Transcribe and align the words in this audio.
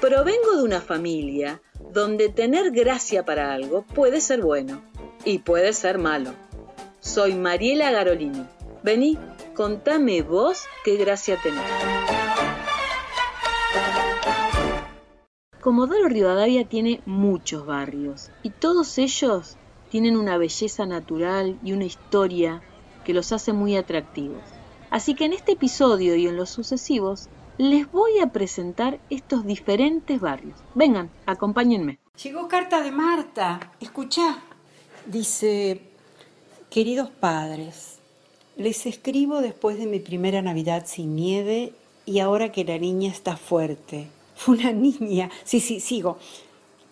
Provengo 0.00 0.56
de 0.56 0.62
una 0.62 0.80
familia 0.80 1.60
donde 1.92 2.28
tener 2.28 2.70
gracia 2.72 3.24
para 3.24 3.52
algo 3.54 3.82
puede 3.82 4.20
ser 4.20 4.40
bueno 4.40 4.82
y 5.24 5.38
puede 5.38 5.72
ser 5.72 5.98
malo. 5.98 6.32
Soy 7.00 7.34
Mariela 7.34 7.90
Garolini. 7.90 8.46
Vení, 8.82 9.18
contame 9.54 10.22
vos 10.22 10.64
qué 10.84 10.96
gracia 10.96 11.38
tenés. 11.42 11.62
Comodoro 15.60 16.08
Rivadavia 16.08 16.68
tiene 16.68 17.00
muchos 17.06 17.66
barrios 17.66 18.30
y 18.42 18.50
todos 18.50 18.98
ellos 18.98 19.56
tienen 19.90 20.16
una 20.16 20.38
belleza 20.38 20.86
natural 20.86 21.58
y 21.64 21.72
una 21.72 21.84
historia 21.84 22.62
que 23.04 23.14
los 23.14 23.32
hace 23.32 23.52
muy 23.52 23.76
atractivos. 23.76 24.55
Así 24.90 25.14
que 25.14 25.24
en 25.24 25.32
este 25.32 25.52
episodio 25.52 26.16
y 26.16 26.26
en 26.26 26.36
los 26.36 26.50
sucesivos 26.50 27.28
les 27.58 27.90
voy 27.90 28.18
a 28.20 28.32
presentar 28.32 29.00
estos 29.10 29.46
diferentes 29.46 30.20
barrios. 30.20 30.58
Vengan, 30.74 31.10
acompáñenme. 31.24 31.98
Llegó 32.22 32.48
carta 32.48 32.82
de 32.82 32.90
Marta. 32.90 33.72
Escucha. 33.80 34.42
Dice, 35.06 35.82
queridos 36.70 37.10
padres, 37.10 37.98
les 38.56 38.86
escribo 38.86 39.40
después 39.40 39.78
de 39.78 39.86
mi 39.86 40.00
primera 40.00 40.42
Navidad 40.42 40.84
sin 40.86 41.16
nieve 41.16 41.72
y 42.04 42.20
ahora 42.20 42.52
que 42.52 42.64
la 42.64 42.78
niña 42.78 43.10
está 43.10 43.36
fuerte. 43.36 44.08
Fue 44.34 44.56
una 44.58 44.72
niña. 44.72 45.30
Sí, 45.44 45.60
sí, 45.60 45.80
sigo. 45.80 46.18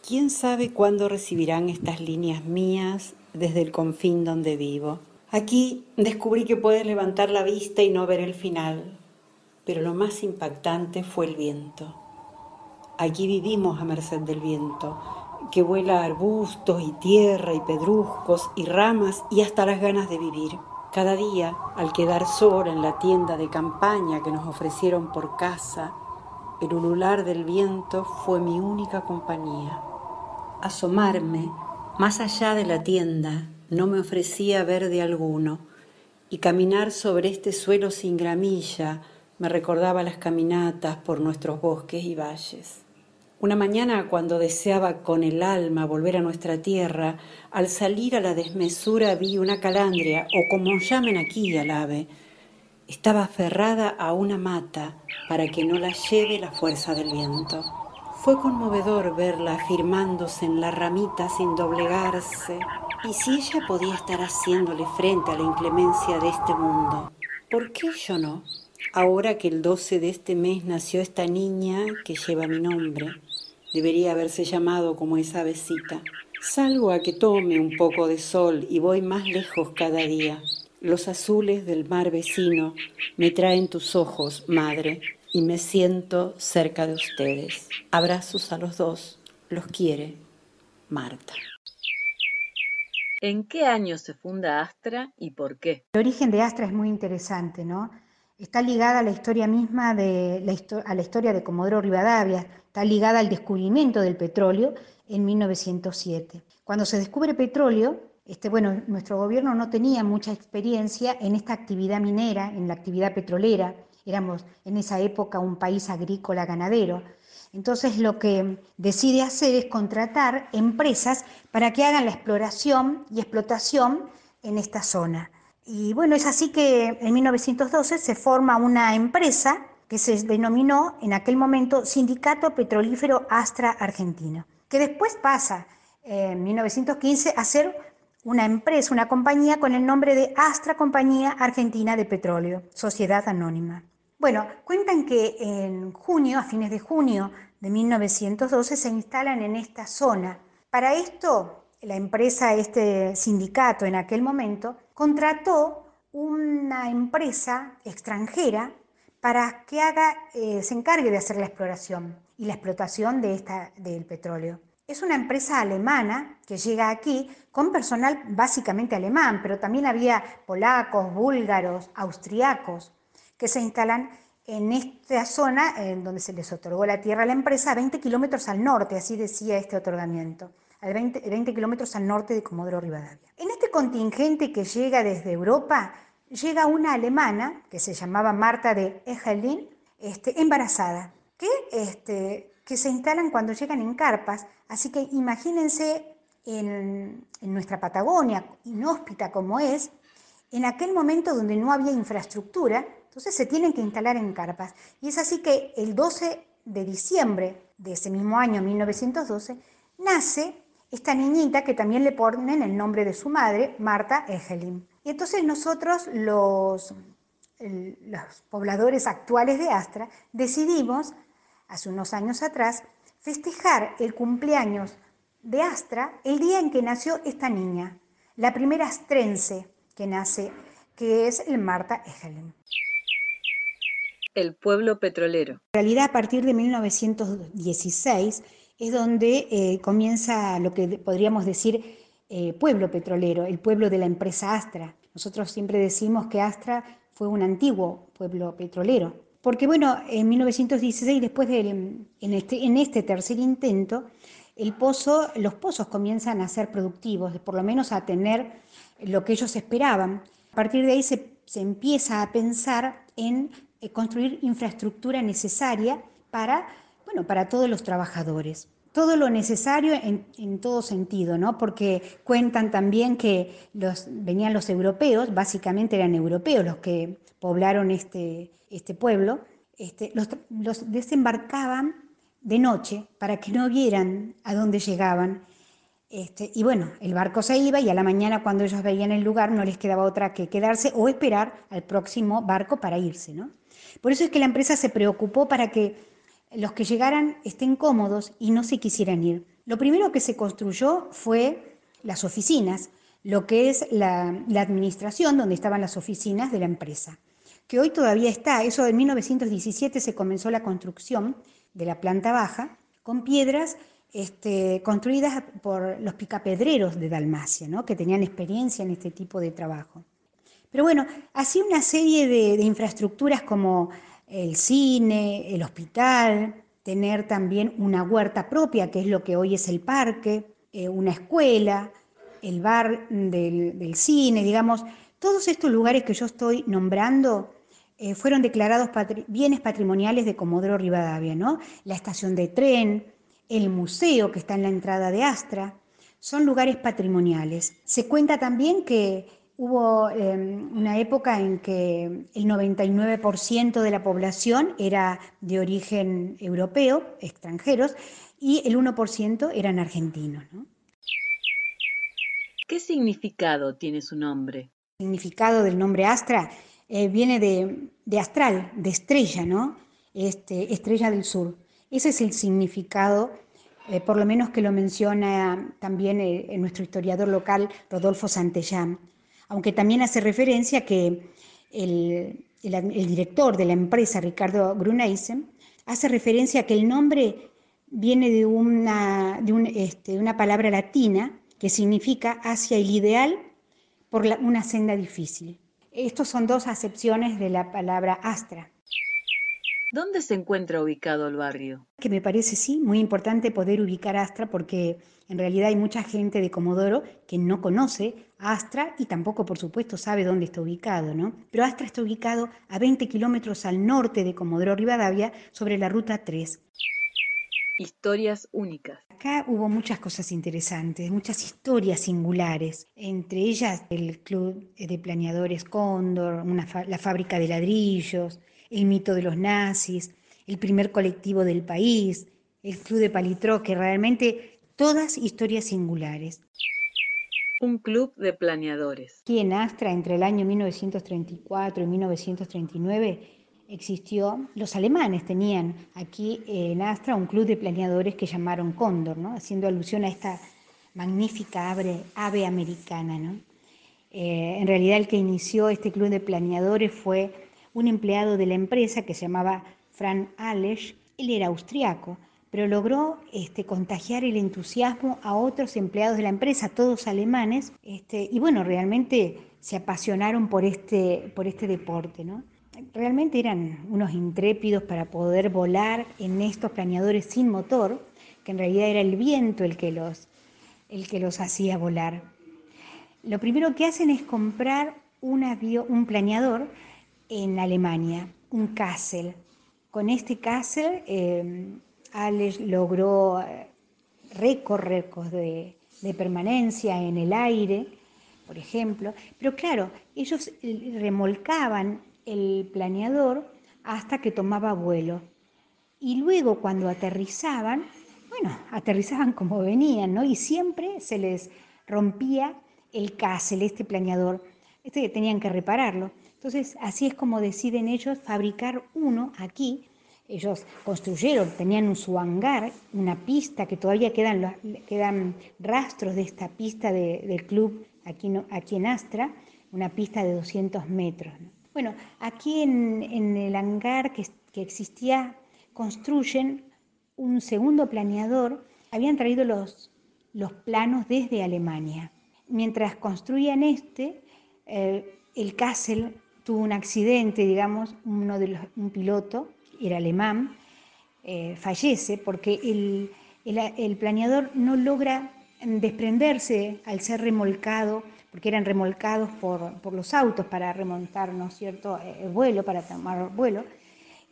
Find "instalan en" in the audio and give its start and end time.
148.89-149.55, 173.61-174.73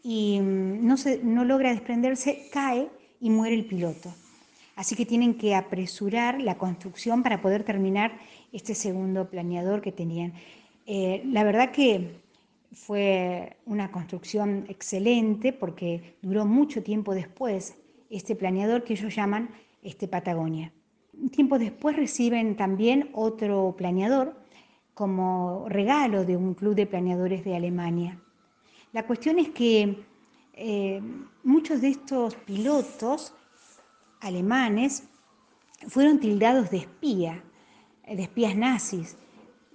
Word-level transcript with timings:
y 0.03 0.41
mm, 0.41 0.87
no, 0.87 0.97
se, 0.97 1.23
no 1.23 1.45
logra 1.45 1.71
desprenderse, 1.71 2.49
cae 2.53 2.89
y 3.21 3.31
muere 3.31 3.55
el 3.55 3.65
piloto. 3.65 4.13
Así 4.75 4.97
que 4.97 5.07
tienen 5.07 5.35
que 5.35 5.55
apresurar 5.55 6.41
la 6.41 6.57
construcción 6.57 7.23
para 7.23 7.41
poder 7.41 7.63
terminar 7.63 8.13
este 8.53 8.75
segundo 8.75 9.29
planeador 9.29 9.81
que 9.81 9.93
tenían. 9.93 10.33
Eh, 10.87 11.23
la 11.27 11.45
verdad 11.45 11.71
que 11.71 12.22
fue 12.73 13.57
una 13.67 13.91
construcción 13.91 14.65
excelente 14.69 15.53
porque 15.53 16.17
duró 16.23 16.45
mucho 16.45 16.83
tiempo 16.83 17.15
después 17.15 17.77
este 18.11 18.35
planeador 18.35 18.85
que 18.85 18.95
ellos 18.95 19.15
llaman 19.15 19.51
este 19.83 20.09
Patagonia. 20.09 20.73
Un 21.13 21.29
tiempo 21.29 21.59
después 21.59 21.97
reciben 21.97 22.57
también 22.57 23.11
otro 23.13 23.75
planeador 23.77 24.37
como 24.95 25.67
regalo 25.69 26.25
de 26.25 26.37
un 26.37 26.55
club 26.55 26.75
de 26.75 26.87
planeadores 26.87 27.45
de 27.45 27.57
Alemania. 27.57 28.21
La 28.93 29.07
cuestión 29.07 29.39
es 29.39 29.49
que 29.51 30.05
eh, 30.55 31.01
muchos 31.43 31.81
de 31.81 31.89
estos 31.89 32.35
pilotos 32.35 33.35
alemanes 34.21 35.05
fueron 35.89 36.21
tildados 36.21 36.71
de 36.71 36.79
espía, 36.79 37.43
de 38.07 38.23
espías 38.23 38.57
nazis. 38.57 39.17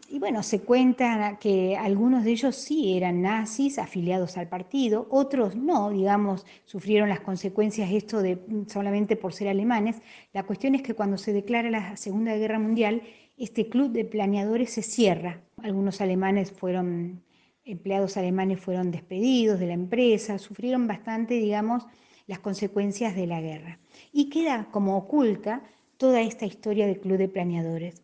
Y 0.10 0.20
bueno, 0.20 0.42
se 0.42 0.62
cuenta 0.62 1.38
que 1.38 1.76
algunos 1.76 2.24
de 2.24 2.32
ellos 2.32 2.56
sí 2.56 2.96
eran 2.96 3.22
nazis 3.22 3.78
afiliados 3.78 4.38
al 4.38 4.48
partido, 4.48 5.06
otros 5.10 5.58
no, 5.58 5.90
digamos, 5.90 6.46
sufrieron 6.64 7.10
las 7.10 7.20
consecuencias 7.20 7.92
esto 7.92 8.22
de 8.22 8.40
solamente 8.68 9.18
por 9.18 9.34
ser 9.34 9.50
alemanes. 9.50 9.98
La 10.32 10.44
cuestión 10.44 10.76
es 10.76 10.82
que 10.82 10.94
cuando 10.94 11.18
se 11.18 11.34
declara 11.34 11.70
la 11.70 11.98
Segunda 11.98 12.36
Guerra 12.38 12.58
Mundial, 12.58 13.02
este 13.38 13.68
club 13.68 13.92
de 13.92 14.06
planeadores 14.06 14.72
se 14.72 14.82
cierra. 14.82 15.42
Algunos 15.62 16.00
alemanes 16.00 16.54
fueron, 16.54 17.22
empleados 17.66 18.16
alemanes 18.16 18.62
fueron 18.62 18.92
despedidos 18.92 19.60
de 19.60 19.68
la 19.68 19.74
empresa, 19.74 20.40
sufrieron 20.40 20.88
bastante, 20.88 21.34
digamos, 21.34 21.86
las 22.28 22.40
consecuencias 22.40 23.14
de 23.14 23.28
la 23.28 23.42
guerra. 23.42 23.80
Y 24.14 24.30
queda 24.30 24.70
como 24.72 24.96
oculta 24.96 25.64
toda 25.98 26.22
esta 26.22 26.46
historia 26.46 26.88
del 26.88 27.02
club 27.02 27.18
de 27.18 27.28
planeadores, 27.28 28.04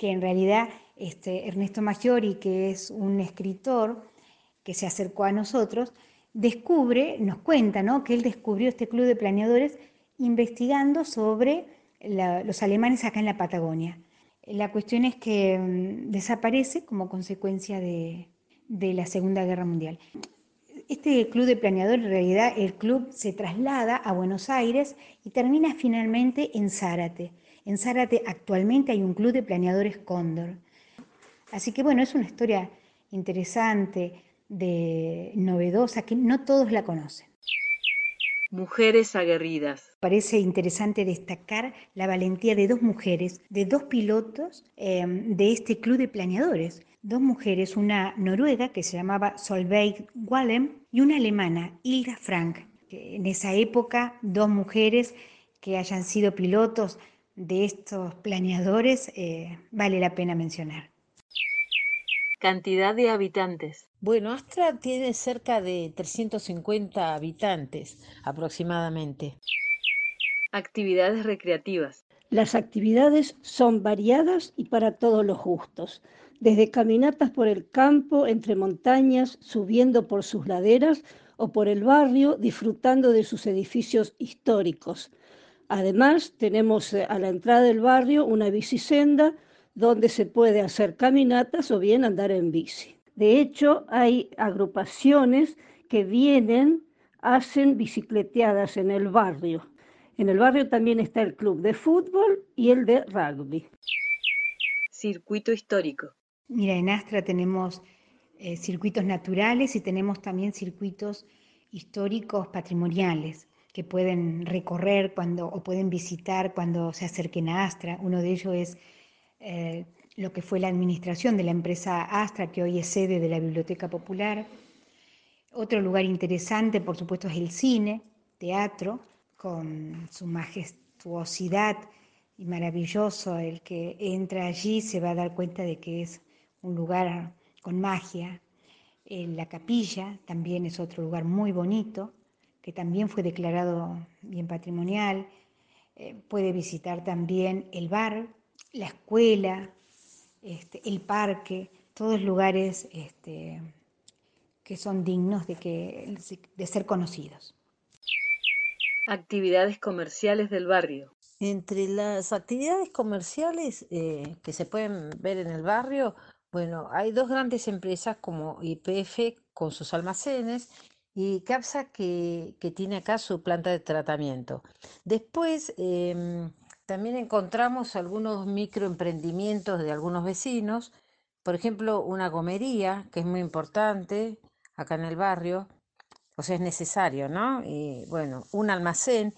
que 0.00 0.10
en 0.10 0.22
realidad 0.22 0.70
este, 0.96 1.46
Ernesto 1.46 1.82
Maggiori, 1.82 2.36
que 2.36 2.70
es 2.70 2.90
un 2.90 3.20
escritor 3.20 4.02
que 4.62 4.72
se 4.72 4.86
acercó 4.86 5.24
a 5.24 5.32
nosotros, 5.32 5.92
descubre, 6.32 7.18
nos 7.20 7.36
cuenta 7.36 7.82
¿no? 7.82 8.02
que 8.02 8.14
él 8.14 8.22
descubrió 8.22 8.70
este 8.70 8.88
club 8.88 9.04
de 9.04 9.14
planeadores 9.14 9.78
investigando 10.16 11.04
sobre 11.04 11.66
los 12.00 12.62
alemanes 12.62 13.04
acá 13.04 13.20
en 13.20 13.26
la 13.26 13.36
Patagonia. 13.36 13.98
La 14.46 14.72
cuestión 14.72 15.04
es 15.04 15.16
que 15.16 15.58
mm, 15.58 16.10
desaparece 16.10 16.86
como 16.86 17.10
consecuencia 17.10 17.78
de, 17.78 18.28
de 18.68 18.94
la 18.94 19.04
Segunda 19.04 19.44
Guerra 19.44 19.66
Mundial. 19.66 19.98
Este 20.88 21.28
club 21.28 21.44
de 21.44 21.56
planeadores, 21.56 22.06
en 22.06 22.10
realidad, 22.10 22.54
el 22.56 22.72
club 22.72 23.08
se 23.12 23.34
traslada 23.34 23.96
a 23.96 24.12
Buenos 24.12 24.48
Aires 24.48 24.96
y 25.24 25.30
termina 25.30 25.74
finalmente 25.74 26.56
en 26.56 26.70
Zárate. 26.70 27.32
En 27.64 27.78
Zárate 27.78 28.22
actualmente 28.26 28.92
hay 28.92 29.02
un 29.02 29.14
club 29.14 29.32
de 29.32 29.42
planeadores 29.42 29.98
Cóndor. 29.98 30.56
Así 31.52 31.72
que 31.72 31.82
bueno, 31.82 32.02
es 32.02 32.14
una 32.14 32.24
historia 32.24 32.70
interesante, 33.10 34.22
de 34.48 35.32
novedosa, 35.36 36.02
que 36.02 36.16
no 36.16 36.44
todos 36.44 36.72
la 36.72 36.84
conocen. 36.84 37.28
Mujeres 38.50 39.14
aguerridas. 39.14 39.96
Parece 40.00 40.40
interesante 40.40 41.04
destacar 41.04 41.72
la 41.94 42.08
valentía 42.08 42.56
de 42.56 42.66
dos 42.66 42.82
mujeres, 42.82 43.40
de 43.48 43.64
dos 43.64 43.84
pilotos 43.84 44.64
eh, 44.76 45.04
de 45.06 45.52
este 45.52 45.78
club 45.78 45.98
de 45.98 46.08
planeadores. 46.08 46.82
Dos 47.02 47.20
mujeres, 47.20 47.76
una 47.76 48.12
noruega 48.16 48.70
que 48.70 48.82
se 48.82 48.96
llamaba 48.96 49.38
Solveig 49.38 50.08
Wallem 50.14 50.80
y 50.90 51.00
una 51.00 51.16
alemana, 51.16 51.78
Hilda 51.84 52.16
Frank. 52.16 52.58
En 52.90 53.24
esa 53.26 53.54
época, 53.54 54.18
dos 54.20 54.48
mujeres 54.48 55.14
que 55.60 55.78
hayan 55.78 56.02
sido 56.02 56.34
pilotos 56.34 56.98
de 57.40 57.64
estos 57.64 58.14
planeadores, 58.16 59.10
eh, 59.16 59.58
vale 59.70 59.98
la 59.98 60.14
pena 60.14 60.34
mencionar. 60.34 60.90
Cantidad 62.38 62.94
de 62.94 63.08
habitantes. 63.08 63.88
Bueno, 64.02 64.32
Astra 64.32 64.78
tiene 64.78 65.14
cerca 65.14 65.62
de 65.62 65.90
350 65.96 67.14
habitantes 67.14 67.98
aproximadamente. 68.24 69.38
Actividades 70.52 71.24
recreativas. 71.24 72.04
Las 72.28 72.54
actividades 72.54 73.36
son 73.40 73.82
variadas 73.82 74.52
y 74.56 74.66
para 74.66 74.98
todos 74.98 75.24
los 75.24 75.38
gustos, 75.38 76.02
desde 76.40 76.70
caminatas 76.70 77.30
por 77.30 77.48
el 77.48 77.70
campo, 77.70 78.26
entre 78.26 78.54
montañas, 78.54 79.38
subiendo 79.40 80.06
por 80.06 80.24
sus 80.24 80.46
laderas 80.46 81.04
o 81.38 81.52
por 81.52 81.68
el 81.68 81.84
barrio, 81.84 82.36
disfrutando 82.36 83.12
de 83.12 83.24
sus 83.24 83.46
edificios 83.46 84.14
históricos. 84.18 85.10
Además, 85.72 86.34
tenemos 86.36 86.92
eh, 86.94 87.04
a 87.08 87.20
la 87.20 87.28
entrada 87.28 87.62
del 87.62 87.78
barrio 87.78 88.24
una 88.24 88.50
bicisenda 88.50 89.36
donde 89.76 90.08
se 90.08 90.26
puede 90.26 90.62
hacer 90.62 90.96
caminatas 90.96 91.70
o 91.70 91.78
bien 91.78 92.04
andar 92.04 92.32
en 92.32 92.50
bici. 92.50 92.96
De 93.14 93.40
hecho, 93.40 93.86
hay 93.88 94.30
agrupaciones 94.36 95.56
que 95.88 96.02
vienen, 96.02 96.82
hacen 97.20 97.76
bicicleteadas 97.76 98.78
en 98.78 98.90
el 98.90 99.10
barrio. 99.10 99.70
En 100.18 100.28
el 100.28 100.38
barrio 100.38 100.68
también 100.68 100.98
está 100.98 101.22
el 101.22 101.36
club 101.36 101.60
de 101.60 101.72
fútbol 101.72 102.44
y 102.56 102.72
el 102.72 102.84
de 102.84 103.04
rugby. 103.04 103.68
Circuito 104.90 105.52
histórico. 105.52 106.08
Mira, 106.48 106.74
en 106.74 106.88
Astra 106.88 107.22
tenemos 107.22 107.80
eh, 108.40 108.56
circuitos 108.56 109.04
naturales 109.04 109.76
y 109.76 109.80
tenemos 109.80 110.20
también 110.20 110.52
circuitos 110.52 111.26
históricos 111.70 112.48
patrimoniales 112.48 113.46
que 113.72 113.84
pueden 113.84 114.46
recorrer 114.46 115.14
cuando 115.14 115.46
o 115.46 115.62
pueden 115.62 115.90
visitar 115.90 116.54
cuando 116.54 116.92
se 116.92 117.04
acerquen 117.04 117.48
a 117.48 117.64
Astra. 117.64 117.98
Uno 118.00 118.20
de 118.20 118.30
ellos 118.30 118.54
es 118.54 118.78
eh, 119.38 119.86
lo 120.16 120.32
que 120.32 120.42
fue 120.42 120.60
la 120.60 120.68
administración 120.68 121.36
de 121.36 121.44
la 121.44 121.52
empresa 121.52 122.02
Astra, 122.02 122.50
que 122.50 122.62
hoy 122.62 122.78
es 122.78 122.86
sede 122.86 123.20
de 123.20 123.28
la 123.28 123.38
Biblioteca 123.38 123.88
Popular. 123.88 124.46
Otro 125.52 125.80
lugar 125.80 126.04
interesante, 126.04 126.80
por 126.80 126.96
supuesto, 126.96 127.28
es 127.28 127.36
el 127.36 127.50
cine, 127.50 128.02
teatro, 128.38 129.00
con 129.36 130.08
su 130.10 130.26
majestuosidad 130.26 131.76
y 132.36 132.44
maravilloso. 132.44 133.38
El 133.38 133.60
que 133.62 133.96
entra 133.98 134.46
allí 134.46 134.80
se 134.80 135.00
va 135.00 135.10
a 135.10 135.14
dar 135.14 135.34
cuenta 135.34 135.62
de 135.62 135.78
que 135.78 136.02
es 136.02 136.20
un 136.62 136.74
lugar 136.74 137.34
con 137.62 137.80
magia. 137.80 138.40
la 139.04 139.46
capilla 139.46 140.18
también 140.26 140.66
es 140.66 140.78
otro 140.78 141.02
lugar 141.02 141.24
muy 141.24 141.52
bonito, 141.52 142.12
que 142.62 142.72
también 142.72 143.08
fue 143.08 143.22
declarado 143.22 144.06
bien 144.22 144.46
patrimonial. 144.46 145.28
Eh, 145.96 146.14
puede 146.28 146.52
visitar 146.52 147.04
también 147.04 147.68
el 147.72 147.88
bar, 147.88 148.26
la 148.72 148.86
escuela, 148.86 149.70
este, 150.42 150.80
el 150.88 151.00
parque, 151.00 151.70
todos 151.94 152.20
lugares 152.20 152.88
este, 152.92 153.60
que 154.62 154.76
son 154.76 155.04
dignos 155.04 155.46
de, 155.46 155.56
que, 155.56 156.16
de 156.56 156.66
ser 156.66 156.86
conocidos. 156.86 157.54
Actividades 159.06 159.78
comerciales 159.78 160.50
del 160.50 160.66
barrio. 160.66 161.12
Entre 161.40 161.88
las 161.88 162.32
actividades 162.32 162.90
comerciales 162.90 163.86
eh, 163.90 164.36
que 164.42 164.52
se 164.52 164.66
pueden 164.66 165.10
ver 165.18 165.38
en 165.38 165.48
el 165.48 165.62
barrio, 165.62 166.14
bueno, 166.52 166.88
hay 166.92 167.12
dos 167.12 167.28
grandes 167.28 167.66
empresas 167.68 168.16
como 168.20 168.58
IPF 168.62 169.38
con 169.52 169.70
sus 169.70 169.94
almacenes 169.94 170.68
y 171.14 171.40
CAPSA 171.42 171.90
que, 171.92 172.56
tiene 172.74 172.96
acá 172.98 173.18
su 173.18 173.42
planta 173.42 173.70
de 173.70 173.80
tratamiento. 173.80 174.62
Después, 175.04 175.74
em, 175.76 176.52
también 176.86 177.16
encontramos 177.16 177.96
algunos 177.96 178.46
microemprendimientos 178.46 179.80
de 179.80 179.92
algunos 179.92 180.24
vecinos, 180.24 180.92
por 181.42 181.54
ejemplo, 181.54 182.02
una 182.02 182.28
gomería, 182.28 183.08
que 183.12 183.20
es 183.20 183.26
muy 183.26 183.40
importante 183.40 184.38
acá 184.76 184.94
en 184.94 185.04
el 185.04 185.16
barrio, 185.16 185.68
o 186.36 186.42
sea, 186.42 186.56
es 186.56 186.60
necesario, 186.60 187.28
¿no? 187.28 187.62
Y 187.64 188.04
bueno, 188.08 188.44
un 188.52 188.70
almacén. 188.70 189.34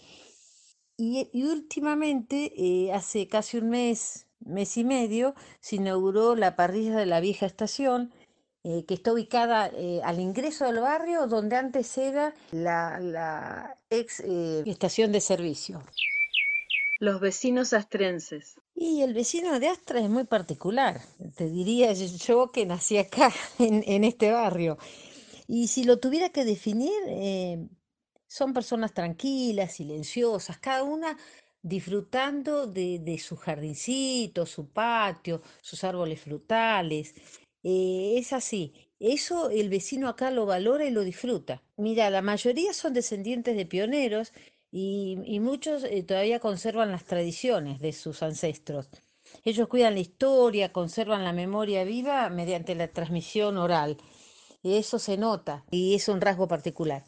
Y, 0.97 1.29
últimamente, 1.45 2.52
eh, 2.57 2.93
hace 2.93 3.26
casi 3.29 3.59
un 3.59 3.71
mes, 3.71 4.29
mes 4.41 4.76
y 4.76 4.85
medio, 4.85 5.35
se 5.61 5.76
inauguró 5.76 6.37
la 6.37 6.55
parrilla 6.55 6.97
de 6.97 7.07
la 7.07 7.21
vieja 7.21 7.47
estación, 7.47 8.12
eh, 8.64 8.85
que 8.87 8.95
está 8.95 9.12
ubicada 9.12 9.71
eh, 9.75 10.00
al 10.04 10.21
ingreso 10.21 10.64
del 10.66 10.81
barrio, 10.81 11.26
donde 11.26 11.57
antes 11.57 11.99
era 11.99 12.35
la, 12.50 13.00
la 13.00 13.78
ex 13.90 14.21
estación 14.21 15.12
de 15.12 15.21
servicio 15.21 15.83
los 17.02 17.21
vecinos 17.21 17.73
astrenses. 17.73 18.61
Y 18.76 19.02
el 19.02 19.12
vecino 19.12 19.59
de 19.59 19.66
Astra 19.66 19.99
es 19.99 20.09
muy 20.09 20.23
particular, 20.23 21.00
te 21.37 21.50
diría 21.50 21.92
yo 21.92 22.52
que 22.52 22.64
nací 22.64 22.97
acá, 22.97 23.33
en, 23.59 24.04
este 24.04 24.31
barrio. 24.31 24.78
Y 25.49 25.66
si 25.66 25.83
lo 25.83 25.99
tuviera 25.99 26.28
que 26.28 26.45
definir, 26.45 26.92
eh, 27.09 27.59
son 28.28 28.54
personas 28.54 28.95
tranquilas, 28.95 29.73
silenciosas, 29.73 30.59
cada 30.59 30.85
una 30.85 31.19
disfrutando 31.61 32.69
de, 32.69 33.19
su 33.19 33.37
jardincito, 33.37 34.47
su 34.47 34.69
patio, 34.69 35.42
sus 35.61 35.83
árboles 35.83 36.21
frutales. 36.21 37.16
Eh, 37.62 38.14
es 38.16 38.33
así. 38.33 38.75
Eso 38.99 39.50
el 39.50 39.69
vecino 39.69 40.09
acá 40.09 40.31
lo 40.31 40.47
valora 40.47 40.85
y 40.85 40.90
lo 40.90 41.02
disfruta. 41.02 41.62
Mira, 41.76 42.11
la 42.11 42.23
mayoría 42.23 42.73
son 42.73 42.95
descendientes 42.95 43.57
de 43.57 43.66
pioneros 43.66 44.33
y, 44.71 45.38
muchos 45.40 45.85
eh, 45.85 46.02
todavía 46.02 46.40
conservan 46.40 46.92
las 46.92 47.04
tradiciones 47.04 47.81
de 47.81 47.92
sus 47.92 48.23
ancestros. 48.23 48.88
Ellos 49.45 49.69
cuidan 49.69 49.95
la 49.95 50.00
historia, 50.00 50.73
conservan 50.73 51.25
la 51.25 51.33
memoria 51.33 51.85
viva 51.85 52.28
mediante 52.31 52.75
la 52.75 52.88
transmisión 52.88 53.59
oral. 53.59 53.99
Y 54.62 54.76
eso 54.76 54.99
se 54.99 55.16
nota 55.16 55.64
y 55.71 55.95
es 55.95 56.09
un 56.09 56.21
rasgo 56.21 56.47
particular. 56.47 57.04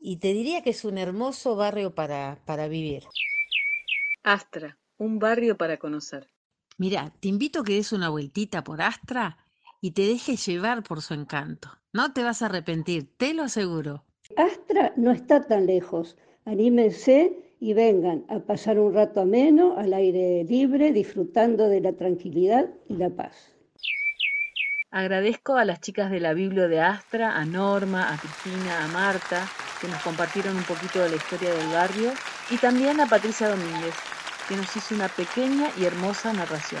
Y 0.00 0.18
te 0.18 0.34
diría 0.34 0.62
que 0.62 0.70
es 0.70 0.84
un 0.84 0.98
hermoso 0.98 1.56
barrio 1.56 1.94
para, 1.94 2.38
para 2.44 2.68
vivir. 2.68 3.04
Astra, 4.22 4.78
un 4.98 5.18
barrio 5.18 5.56
para 5.56 5.78
conocer. 5.78 6.30
Mira, 6.76 7.14
te 7.20 7.28
invito 7.28 7.60
a 7.60 7.64
que 7.64 7.74
des 7.74 7.92
una 7.92 8.10
vueltita 8.10 8.62
por 8.62 8.82
Astra 8.82 9.43
y 9.84 9.90
te 9.90 10.00
dejes 10.00 10.46
llevar 10.46 10.82
por 10.82 11.02
su 11.02 11.12
encanto. 11.12 11.68
No 11.92 12.14
te 12.14 12.22
vas 12.22 12.40
a 12.40 12.46
arrepentir, 12.46 13.14
te 13.18 13.34
lo 13.34 13.42
aseguro. 13.42 14.02
Astra 14.34 14.94
no 14.96 15.10
está 15.10 15.46
tan 15.46 15.66
lejos. 15.66 16.16
Anímense 16.46 17.52
y 17.60 17.74
vengan 17.74 18.24
a 18.30 18.38
pasar 18.38 18.78
un 18.78 18.94
rato 18.94 19.20
ameno 19.20 19.76
al 19.76 19.92
aire 19.92 20.42
libre, 20.44 20.90
disfrutando 20.90 21.68
de 21.68 21.82
la 21.82 21.92
tranquilidad 21.92 22.70
y 22.88 22.94
la 22.94 23.10
paz. 23.10 23.54
Agradezco 24.90 25.56
a 25.56 25.66
las 25.66 25.82
chicas 25.82 26.10
de 26.10 26.20
la 26.20 26.32
Biblia 26.32 26.66
de 26.66 26.80
Astra, 26.80 27.36
a 27.36 27.44
Norma, 27.44 28.10
a 28.10 28.16
Cristina, 28.16 28.86
a 28.86 28.88
Marta, 28.88 29.46
que 29.82 29.88
nos 29.88 30.02
compartieron 30.02 30.56
un 30.56 30.64
poquito 30.64 31.00
de 31.00 31.10
la 31.10 31.16
historia 31.16 31.52
del 31.52 31.68
barrio, 31.68 32.10
y 32.50 32.56
también 32.56 33.02
a 33.02 33.06
Patricia 33.06 33.50
Domínguez, 33.50 33.94
que 34.48 34.56
nos 34.56 34.74
hizo 34.74 34.94
una 34.94 35.08
pequeña 35.08 35.68
y 35.78 35.84
hermosa 35.84 36.32
narración. 36.32 36.80